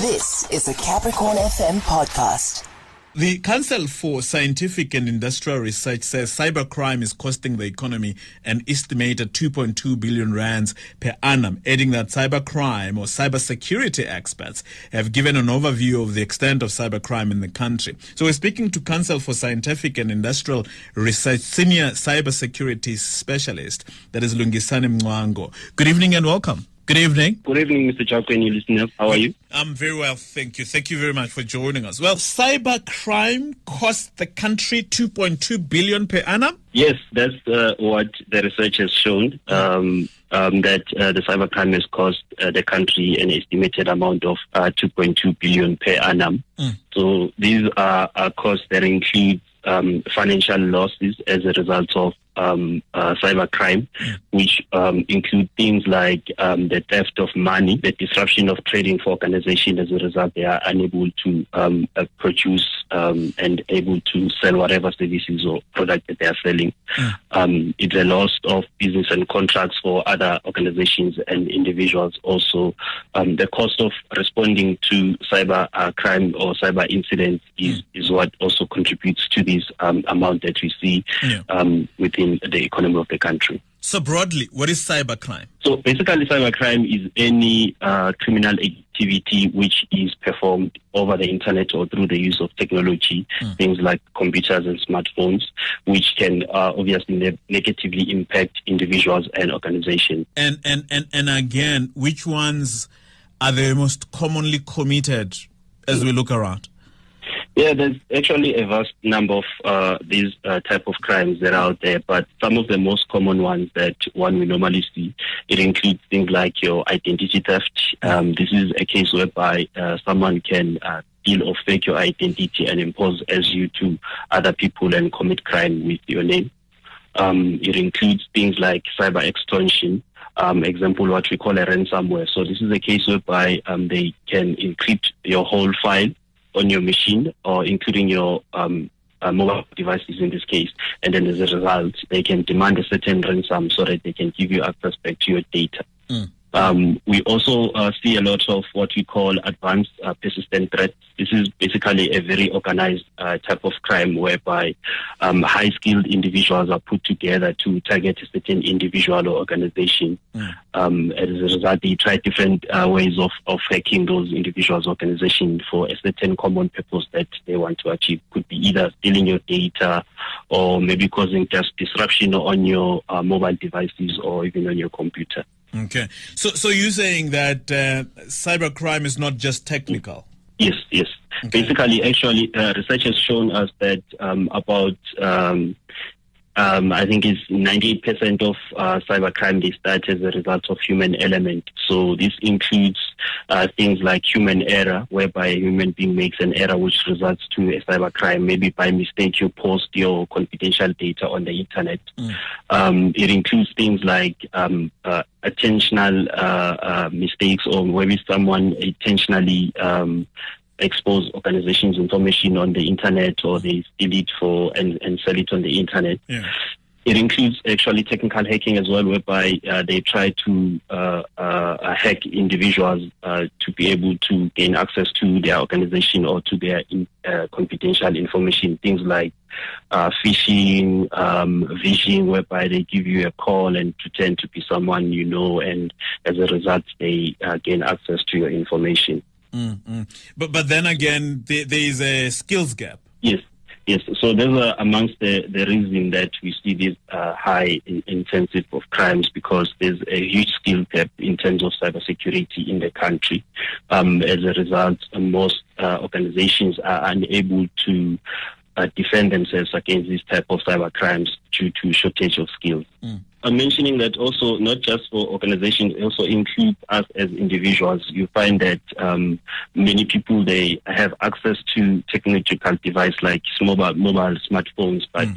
This 0.00 0.48
is 0.50 0.68
a 0.68 0.74
Capricorn 0.74 1.36
FM 1.36 1.78
podcast. 1.80 2.66
The 3.14 3.38
Council 3.38 3.86
for 3.86 4.22
Scientific 4.22 4.94
and 4.94 5.06
Industrial 5.08 5.58
Research 5.58 6.02
says 6.02 6.30
cybercrime 6.30 7.02
is 7.02 7.12
costing 7.12 7.56
the 7.56 7.64
economy 7.66 8.16
an 8.44 8.62
estimated 8.66 9.34
2.2 9.34 10.00
billion 10.00 10.32
rands 10.32 10.74
per 10.98 11.14
annum, 11.22 11.60
adding 11.66 11.90
that 11.90 12.08
cybercrime 12.08 12.96
or 12.96 13.04
cybersecurity 13.04 14.06
experts 14.06 14.64
have 14.92 15.12
given 15.12 15.36
an 15.36 15.46
overview 15.46 16.02
of 16.02 16.14
the 16.14 16.22
extent 16.22 16.62
of 16.62 16.70
cybercrime 16.70 17.30
in 17.30 17.40
the 17.40 17.48
country. 17.48 17.96
So 18.14 18.24
we're 18.24 18.32
speaking 18.32 18.70
to 18.70 18.80
Council 18.80 19.20
for 19.20 19.34
Scientific 19.34 19.98
and 19.98 20.10
Industrial 20.10 20.66
Research 20.94 21.40
Senior 21.40 21.90
Cybersecurity 21.90 22.96
Specialist, 22.96 23.84
that 24.12 24.24
is 24.24 24.34
Lungisani 24.34 24.98
Mncwango. 24.98 25.52
Good 25.76 25.88
evening 25.88 26.14
and 26.14 26.24
welcome. 26.24 26.66
Good 26.92 27.00
evening. 27.00 27.40
Good 27.42 27.56
evening, 27.56 27.90
Mr. 27.90 28.06
Chauke 28.06 28.34
and 28.34 28.44
your 28.44 28.52
listeners. 28.52 28.90
How 28.98 29.08
are 29.08 29.16
you? 29.16 29.32
I'm 29.50 29.74
very 29.74 29.94
well, 29.94 30.14
thank 30.14 30.58
you. 30.58 30.66
Thank 30.66 30.90
you 30.90 30.98
very 30.98 31.14
much 31.14 31.30
for 31.30 31.42
joining 31.42 31.86
us. 31.86 31.98
Well, 31.98 32.16
cybercrime 32.16 33.54
costs 33.64 34.10
the 34.18 34.26
country 34.26 34.82
2.2 34.82 35.70
billion 35.70 36.06
per 36.06 36.18
annum. 36.26 36.58
Yes, 36.72 36.96
that's 37.12 37.32
uh, 37.46 37.76
what 37.78 38.08
the 38.28 38.42
research 38.42 38.76
has 38.76 38.92
shown. 38.92 39.40
Um, 39.48 40.10
um, 40.32 40.60
that 40.60 40.82
uh, 41.00 41.12
the 41.12 41.22
cybercrime 41.22 41.72
has 41.72 41.86
cost 41.86 42.24
uh, 42.42 42.50
the 42.50 42.62
country 42.62 43.16
an 43.18 43.30
estimated 43.30 43.88
amount 43.88 44.26
of 44.26 44.36
uh, 44.52 44.70
2.2 44.76 45.38
billion 45.38 45.78
per 45.78 45.92
annum. 45.92 46.44
Mm. 46.58 46.76
So 46.92 47.32
these 47.38 47.70
are, 47.78 48.10
are 48.14 48.30
costs 48.32 48.66
that 48.68 48.84
include 48.84 49.40
um, 49.64 50.02
financial 50.14 50.58
losses 50.58 51.18
as 51.26 51.42
a 51.46 51.52
result 51.52 51.96
of 51.96 52.12
um, 52.36 52.82
uh, 52.94 53.14
cybercrime, 53.22 53.86
which 54.30 54.62
um, 54.72 55.04
include 55.08 55.48
things 55.56 55.86
like 55.86 56.30
um, 56.38 56.68
the 56.68 56.82
theft 56.88 57.18
of 57.18 57.34
money, 57.36 57.76
the 57.76 57.92
disruption 57.92 58.48
of 58.48 58.62
trading 58.64 58.98
for 58.98 59.10
organizations. 59.10 59.78
As 59.78 59.90
a 59.90 59.96
result, 59.96 60.34
they 60.34 60.44
are 60.44 60.60
unable 60.64 61.10
to 61.24 61.46
um, 61.52 61.88
uh, 61.96 62.06
produce 62.18 62.81
um, 62.92 63.32
and 63.38 63.64
able 63.70 64.00
to 64.12 64.28
sell 64.40 64.56
whatever 64.56 64.92
services 64.92 65.44
or 65.46 65.60
product 65.74 66.06
that 66.06 66.18
they 66.18 66.26
are 66.26 66.36
selling. 66.44 66.72
Um, 67.32 67.74
it's 67.78 67.96
a 67.96 68.04
loss 68.04 68.38
of 68.44 68.64
business 68.78 69.06
and 69.10 69.26
contracts 69.28 69.78
for 69.82 70.02
other 70.06 70.38
organizations 70.44 71.18
and 71.26 71.48
individuals. 71.48 72.18
Also, 72.22 72.74
um, 73.14 73.36
the 73.36 73.46
cost 73.48 73.80
of 73.80 73.92
responding 74.16 74.78
to 74.90 75.16
cyber 75.32 75.68
uh, 75.72 75.90
crime 75.92 76.34
or 76.38 76.54
cyber 76.54 76.86
incidents 76.90 77.44
is, 77.58 77.82
is 77.94 78.10
what 78.10 78.34
also 78.40 78.66
contributes 78.66 79.26
to 79.28 79.42
this 79.42 79.64
um, 79.80 80.04
amount 80.08 80.42
that 80.42 80.60
we 80.62 80.72
see 80.80 81.04
Yeah. 81.22 81.40
um, 81.48 81.88
within 81.98 82.38
the 82.42 82.64
economy 82.64 83.00
of 83.00 83.08
the 83.08 83.18
country. 83.18 83.62
So 83.84 83.98
broadly, 83.98 84.48
what 84.52 84.70
is 84.70 84.78
cybercrime? 84.80 85.46
So 85.64 85.76
basically, 85.76 86.24
cybercrime 86.26 86.86
is 86.88 87.10
any 87.16 87.76
uh, 87.80 88.12
criminal 88.20 88.54
activity 88.54 89.48
which 89.52 89.84
is 89.90 90.14
performed 90.14 90.78
over 90.94 91.16
the 91.16 91.28
internet 91.28 91.74
or 91.74 91.86
through 91.86 92.06
the 92.06 92.18
use 92.18 92.40
of 92.40 92.54
technology, 92.56 93.26
things 93.58 93.80
like 93.80 94.00
computers 94.14 94.66
and 94.66 94.80
smartphones, 94.86 95.42
which 95.86 96.14
can 96.16 96.44
uh, 96.44 96.72
obviously 96.76 97.16
ne- 97.16 97.38
negatively 97.48 98.08
impact 98.08 98.62
individuals 98.66 99.28
and 99.34 99.52
organizations. 99.52 100.26
And 100.36 100.60
and 100.64 100.86
and 100.88 101.08
and 101.12 101.28
again, 101.28 101.90
which 101.94 102.24
ones 102.24 102.88
are 103.40 103.50
the 103.50 103.74
most 103.74 104.12
commonly 104.12 104.60
committed 104.64 105.36
as 105.88 106.04
we 106.04 106.12
look 106.12 106.30
around? 106.30 106.68
Yeah, 107.54 107.74
there's 107.74 107.96
actually 108.16 108.54
a 108.54 108.66
vast 108.66 108.94
number 109.02 109.34
of 109.34 109.44
uh, 109.64 109.98
these 110.06 110.34
uh, 110.44 110.60
type 110.60 110.84
of 110.86 110.94
crimes 111.02 111.38
that 111.40 111.52
are 111.52 111.70
out 111.70 111.80
there, 111.82 112.00
but 112.06 112.26
some 112.42 112.56
of 112.56 112.66
the 112.68 112.78
most 112.78 113.08
common 113.08 113.42
ones 113.42 113.70
that 113.74 113.96
one 114.14 114.38
will 114.38 114.46
normally 114.46 114.82
see, 114.94 115.14
it 115.48 115.58
includes 115.58 116.00
things 116.08 116.30
like 116.30 116.62
your 116.62 116.82
identity 116.88 117.42
theft. 117.46 117.96
Um, 118.00 118.32
this 118.38 118.50
is 118.52 118.72
a 118.78 118.86
case 118.86 119.12
whereby 119.12 119.68
uh, 119.76 119.98
someone 120.02 120.40
can 120.40 120.78
uh, 120.80 121.02
steal 121.20 121.46
or 121.46 121.54
fake 121.66 121.84
your 121.84 121.98
identity 121.98 122.66
and 122.66 122.80
impose 122.80 123.22
as 123.28 123.52
you 123.52 123.68
to 123.68 123.98
other 124.30 124.54
people 124.54 124.94
and 124.94 125.12
commit 125.12 125.44
crime 125.44 125.86
with 125.86 126.00
your 126.06 126.22
name. 126.22 126.50
Um, 127.16 127.58
it 127.62 127.76
includes 127.76 128.26
things 128.34 128.58
like 128.58 128.84
cyber 128.98 129.22
extortion. 129.22 130.02
Um, 130.38 130.64
example, 130.64 131.06
what 131.06 131.28
we 131.30 131.36
call 131.36 131.58
a 131.58 131.66
ransomware. 131.66 132.26
So 132.30 132.44
this 132.44 132.62
is 132.62 132.72
a 132.72 132.78
case 132.78 133.06
whereby 133.06 133.60
um, 133.66 133.88
they 133.88 134.14
can 134.26 134.56
encrypt 134.56 135.12
your 135.22 135.44
whole 135.44 135.70
file 135.82 136.08
on 136.54 136.70
your 136.70 136.80
machine 136.80 137.32
or 137.44 137.64
including 137.64 138.08
your 138.08 138.42
um, 138.52 138.90
uh, 139.22 139.32
mobile 139.32 139.64
devices 139.76 140.20
in 140.20 140.30
this 140.30 140.44
case. 140.44 140.70
And 141.02 141.14
then 141.14 141.26
as 141.26 141.38
a 141.38 141.56
result, 141.56 141.94
they 142.10 142.22
can 142.22 142.42
demand 142.42 142.78
a 142.78 142.84
certain 142.84 143.20
ransom 143.20 143.70
so 143.70 143.84
that 143.84 144.02
they 144.02 144.12
can 144.12 144.32
give 144.36 144.50
you 144.50 144.62
access 144.62 144.96
back 144.96 145.18
to 145.20 145.32
your 145.32 145.42
data. 145.52 145.84
Um, 146.54 147.00
we 147.06 147.22
also 147.22 147.70
uh, 147.70 147.90
see 148.02 148.16
a 148.16 148.20
lot 148.20 148.48
of 148.48 148.64
what 148.72 148.90
we 148.96 149.04
call 149.04 149.38
advanced 149.44 149.92
uh, 150.02 150.14
persistent 150.14 150.70
threats. 150.70 150.94
This 151.18 151.28
is 151.32 151.48
basically 151.58 152.14
a 152.14 152.20
very 152.20 152.50
organized 152.50 153.04
uh, 153.18 153.38
type 153.38 153.64
of 153.64 153.72
crime 153.82 154.16
whereby 154.16 154.74
um, 155.20 155.42
high 155.42 155.70
skilled 155.70 156.06
individuals 156.06 156.70
are 156.70 156.80
put 156.80 157.04
together 157.04 157.52
to 157.52 157.80
target 157.80 158.20
a 158.22 158.26
certain 158.26 158.62
individual 158.62 159.28
or 159.28 159.38
organization. 159.38 160.18
Um, 160.74 161.12
as 161.12 161.28
a 161.28 161.42
result, 161.42 161.80
they 161.82 161.94
try 161.94 162.16
different 162.16 162.64
uh, 162.70 162.88
ways 162.88 163.18
of, 163.18 163.30
of 163.46 163.60
hacking 163.70 164.06
those 164.06 164.32
individuals' 164.32 164.86
or 164.86 164.90
organizations 165.02 165.62
for 165.70 165.86
a 165.86 165.96
certain 165.96 166.36
common 166.36 166.68
purpose 166.68 167.06
that 167.12 167.28
they 167.46 167.56
want 167.56 167.78
to 167.78 167.90
achieve. 167.90 168.20
Could 168.30 168.46
be 168.48 168.56
either 168.56 168.92
stealing 168.98 169.26
your 169.26 169.40
data 169.40 170.04
or 170.48 170.80
maybe 170.80 171.08
causing 171.08 171.48
just 171.48 171.76
disruption 171.76 172.34
on 172.34 172.64
your 172.64 173.02
uh, 173.08 173.22
mobile 173.22 173.56
devices 173.56 174.18
or 174.22 174.44
even 174.44 174.68
on 174.68 174.78
your 174.78 174.90
computer. 174.90 175.44
Okay. 175.74 176.08
So 176.34 176.50
so 176.50 176.68
you're 176.68 176.90
saying 176.90 177.30
that 177.30 177.70
uh, 177.70 178.04
cybercrime 178.26 179.04
is 179.04 179.18
not 179.18 179.36
just 179.36 179.66
technical. 179.66 180.26
Yes, 180.58 180.74
yes. 180.90 181.06
Basically, 181.50 182.02
actually, 182.02 182.54
uh, 182.54 182.72
research 182.76 183.04
has 183.04 183.18
shown 183.18 183.50
us 183.50 183.70
that 183.80 184.02
um, 184.20 184.48
about, 184.52 184.96
um, 185.20 185.74
um, 186.54 186.92
I 186.92 187.04
think 187.04 187.24
it's 187.24 187.40
98% 187.50 188.42
of 188.42 188.56
uh, 188.76 189.00
cybercrime 189.08 189.62
they 189.62 189.72
start 189.72 190.08
as 190.08 190.20
a 190.20 190.30
result 190.30 190.70
of 190.70 190.78
human 190.80 191.16
element. 191.16 191.68
So 191.88 192.14
this 192.14 192.32
includes 192.42 193.00
uh, 193.48 193.68
things 193.76 194.00
like 194.02 194.24
human 194.24 194.62
error, 194.62 195.06
whereby 195.10 195.48
a 195.48 195.56
human 195.56 195.92
being 195.92 196.14
makes 196.14 196.38
an 196.40 196.54
error 196.54 196.76
which 196.76 197.04
results 197.06 197.46
to 197.56 197.70
a 197.70 197.80
cybercrime. 197.82 198.44
Maybe 198.44 198.70
by 198.70 198.90
mistake 198.90 199.40
you 199.40 199.48
post 199.48 199.88
your 199.94 200.26
confidential 200.28 200.92
data 200.94 201.28
on 201.28 201.44
the 201.44 201.60
internet. 201.60 202.00
Um, 202.70 203.12
it 203.16 203.30
includes 203.30 203.72
things 203.76 204.02
like 204.04 204.36
um, 204.52 204.90
uh, 205.04 205.22
attentional 205.42 206.28
uh, 206.32 206.76
uh, 206.82 207.10
mistakes 207.12 207.66
or 207.66 207.86
maybe 207.86 208.20
someone 208.26 208.74
intentionally 208.74 209.72
um, 209.76 210.26
expose 210.78 211.30
organizations' 211.34 211.96
information 211.96 212.56
on 212.56 212.72
the 212.72 212.88
internet 212.88 213.44
or 213.44 213.60
they 213.60 213.84
steal 213.94 214.12
it 214.12 214.30
for 214.38 214.72
and, 214.76 215.00
and 215.02 215.20
sell 215.24 215.38
it 215.38 215.52
on 215.52 215.62
the 215.62 215.78
internet. 215.78 216.18
Yeah. 216.28 216.44
It 217.04 217.16
includes 217.16 217.60
actually 217.66 218.04
technical 218.04 218.44
hacking 218.44 218.78
as 218.78 218.88
well, 218.88 219.04
whereby 219.04 219.60
uh, 219.68 219.82
they 219.82 220.00
try 220.00 220.30
to 220.44 220.80
uh, 220.88 221.22
uh, 221.36 221.94
hack 221.94 222.24
individuals 222.26 223.10
uh, 223.24 223.46
to 223.58 223.72
be 223.72 223.90
able 223.90 224.16
to 224.18 224.48
gain 224.50 224.76
access 224.76 225.10
to 225.14 225.40
their 225.40 225.58
organization 225.58 226.24
or 226.24 226.40
to 226.42 226.56
their 226.56 226.84
in, 226.90 227.08
uh, 227.24 227.48
confidential 227.52 228.14
information. 228.14 228.78
Things 228.82 229.00
like 229.00 229.32
uh, 229.90 230.10
phishing, 230.24 231.08
um, 231.18 231.68
vishing, 231.82 232.28
whereby 232.28 232.68
they 232.68 232.84
give 232.84 233.06
you 233.06 233.26
a 233.26 233.32
call 233.32 233.76
and 233.76 233.96
pretend 233.98 234.38
to 234.38 234.48
be 234.48 234.64
someone 234.68 235.12
you 235.12 235.24
know, 235.24 235.60
and 235.60 235.92
as 236.24 236.38
a 236.38 236.46
result, 236.46 236.84
they 237.00 237.36
uh, 237.44 237.58
gain 237.64 237.82
access 237.82 238.22
to 238.28 238.38
your 238.38 238.50
information. 238.50 239.22
Mm-mm. 239.52 240.08
But 240.36 240.52
but 240.52 240.68
then 240.68 240.86
again, 240.86 241.44
there, 241.46 241.64
there 241.64 241.80
is 241.80 242.00
a 242.00 242.30
skills 242.30 242.74
gap. 242.74 243.00
Yes, 243.20 243.40
yes. 243.86 244.00
So 244.20 244.32
those 244.32 244.60
are 244.60 244.74
amongst 244.78 245.18
the, 245.20 245.46
the 245.48 245.66
reason 245.66 246.10
that 246.10 246.30
we 246.42 246.54
see 246.62 246.74
this 246.74 246.96
uh, 247.10 247.34
high 247.34 247.80
in, 247.86 248.02
intensive 248.06 248.64
of 248.72 248.82
crimes 248.90 249.28
because 249.28 249.72
there's 249.80 250.00
a 250.08 250.26
huge 250.26 250.50
skill 250.50 250.84
gap 250.92 251.10
in 251.18 251.36
terms 251.36 251.62
of 251.62 251.72
cybersecurity 251.80 252.68
in 252.68 252.80
the 252.80 252.90
country. 252.90 253.44
Um, 253.90 254.22
as 254.22 254.44
a 254.44 254.52
result, 254.52 254.98
most 255.18 255.62
uh, 255.78 255.98
organizations 256.00 256.78
are 256.80 257.10
unable 257.10 257.66
to 257.86 258.18
uh, 258.76 258.88
defend 258.96 259.32
themselves 259.32 259.70
against 259.74 260.08
this 260.08 260.22
type 260.30 260.46
of 260.48 260.60
cyber 260.60 260.92
crimes 260.92 261.36
due 261.52 261.70
to 261.82 261.92
shortage 261.92 262.38
of 262.38 262.48
skills. 262.50 262.86
I'm 263.44 263.56
mentioning 263.56 263.98
that 263.98 264.16
also 264.16 264.56
not 264.58 264.80
just 264.80 265.10
for 265.10 265.26
organizations, 265.26 265.94
it 265.96 266.02
also 266.02 266.24
includes 266.24 266.78
us 266.88 267.04
as 267.16 267.30
individuals. 267.30 268.04
You 268.08 268.28
find 268.28 268.60
that 268.60 268.80
um, 268.98 269.40
many 269.74 270.04
people 270.04 270.44
they 270.44 270.80
have 270.86 271.12
access 271.20 271.56
to 271.74 272.02
technological 272.08 272.76
device 272.82 273.14
like 273.22 273.42
mobile 273.60 273.94
mobile 273.94 274.36
smartphones, 274.50 275.02
but 275.12 275.28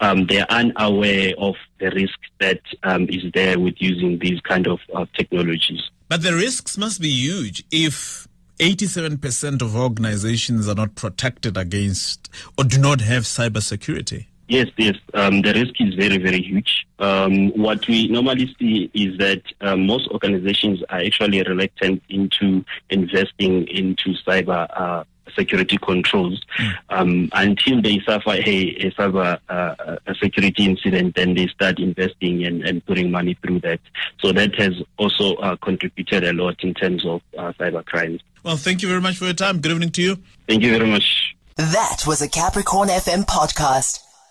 um, 0.00 0.26
they 0.26 0.40
are 0.40 0.46
unaware 0.50 1.32
of 1.38 1.54
the 1.78 1.90
risk 1.90 2.18
that 2.40 2.60
um, 2.82 3.06
is 3.08 3.24
there 3.34 3.58
with 3.58 3.74
using 3.78 4.18
these 4.18 4.40
kind 4.40 4.66
of 4.66 4.80
uh, 4.94 5.06
technologies. 5.16 5.82
But 6.08 6.22
the 6.22 6.34
risks 6.34 6.76
must 6.76 7.00
be 7.00 7.10
huge 7.10 7.64
if 7.70 8.26
87% 8.58 9.62
of 9.62 9.76
organizations 9.76 10.68
are 10.68 10.74
not 10.74 10.94
protected 10.94 11.56
against 11.56 12.28
or 12.58 12.64
do 12.64 12.78
not 12.78 13.00
have 13.00 13.22
cybersecurity. 13.22 14.26
Yes, 14.50 14.66
yes. 14.76 14.96
Um, 15.14 15.42
the 15.42 15.52
risk 15.54 15.74
is 15.78 15.94
very, 15.94 16.18
very 16.18 16.42
huge. 16.42 16.84
Um, 16.98 17.50
what 17.50 17.86
we 17.86 18.08
normally 18.08 18.52
see 18.58 18.90
is 18.92 19.16
that 19.18 19.42
uh, 19.60 19.76
most 19.76 20.08
organizations 20.08 20.82
are 20.90 20.98
actually 20.98 21.40
reluctant 21.44 22.02
into 22.08 22.64
investing 22.90 23.68
into 23.68 24.12
cyber 24.26 24.66
uh, 24.74 25.04
security 25.36 25.78
controls 25.78 26.44
mm. 26.58 26.74
um, 26.88 27.28
until 27.32 27.80
they 27.80 28.00
suffer 28.00 28.30
a, 28.30 28.40
a 28.40 28.90
cyber 28.90 29.38
uh, 29.48 29.96
a 30.08 30.14
security 30.16 30.64
incident. 30.64 31.14
Then 31.14 31.34
they 31.34 31.46
start 31.46 31.78
investing 31.78 32.44
and, 32.44 32.64
and 32.64 32.84
putting 32.84 33.12
money 33.12 33.38
through 33.44 33.60
that. 33.60 33.78
So 34.18 34.32
that 34.32 34.56
has 34.56 34.72
also 34.98 35.36
uh, 35.36 35.54
contributed 35.58 36.24
a 36.24 36.32
lot 36.32 36.56
in 36.64 36.74
terms 36.74 37.06
of 37.06 37.22
uh, 37.38 37.52
cyber 37.52 37.86
crimes. 37.86 38.20
Well, 38.42 38.56
thank 38.56 38.82
you 38.82 38.88
very 38.88 39.00
much 39.00 39.16
for 39.16 39.26
your 39.26 39.34
time. 39.34 39.60
Good 39.60 39.70
evening 39.70 39.92
to 39.92 40.02
you. 40.02 40.16
Thank 40.48 40.64
you 40.64 40.76
very 40.76 40.90
much. 40.90 41.36
That 41.54 42.02
was 42.04 42.20
a 42.20 42.28
Capricorn 42.28 42.88
FM 42.88 43.26
podcast. 43.26 44.09